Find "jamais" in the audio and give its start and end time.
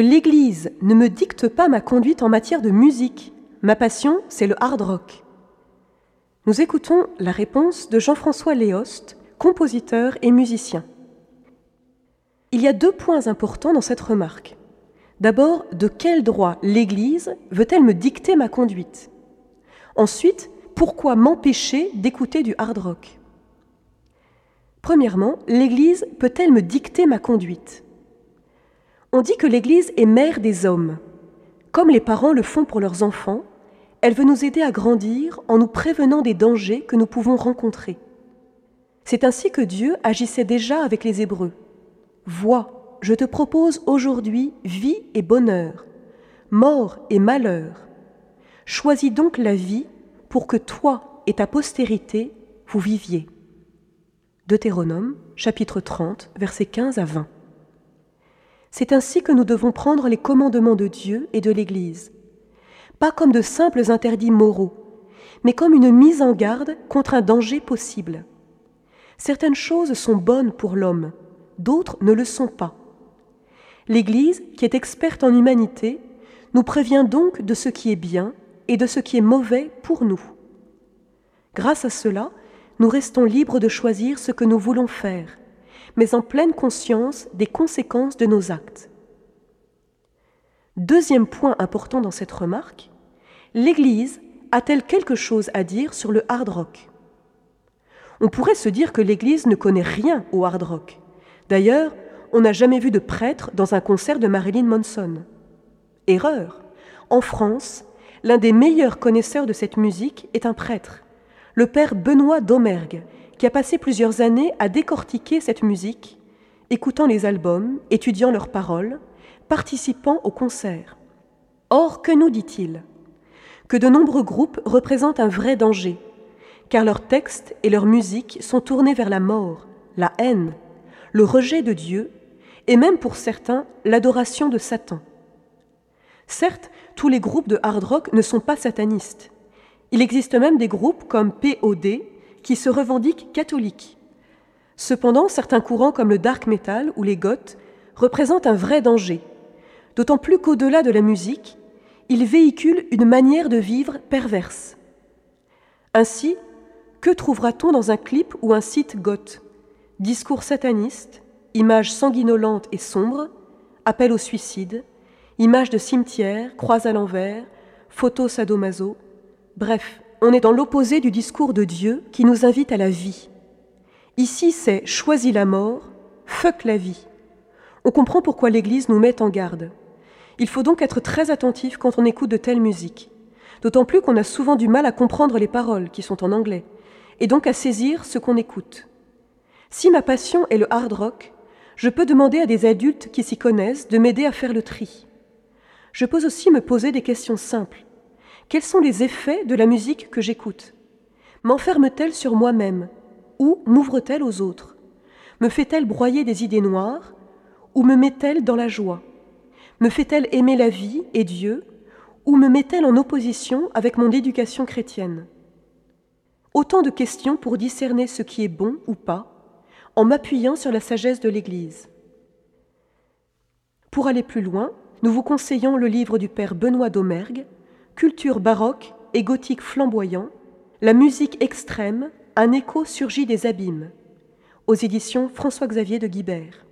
102.52-102.78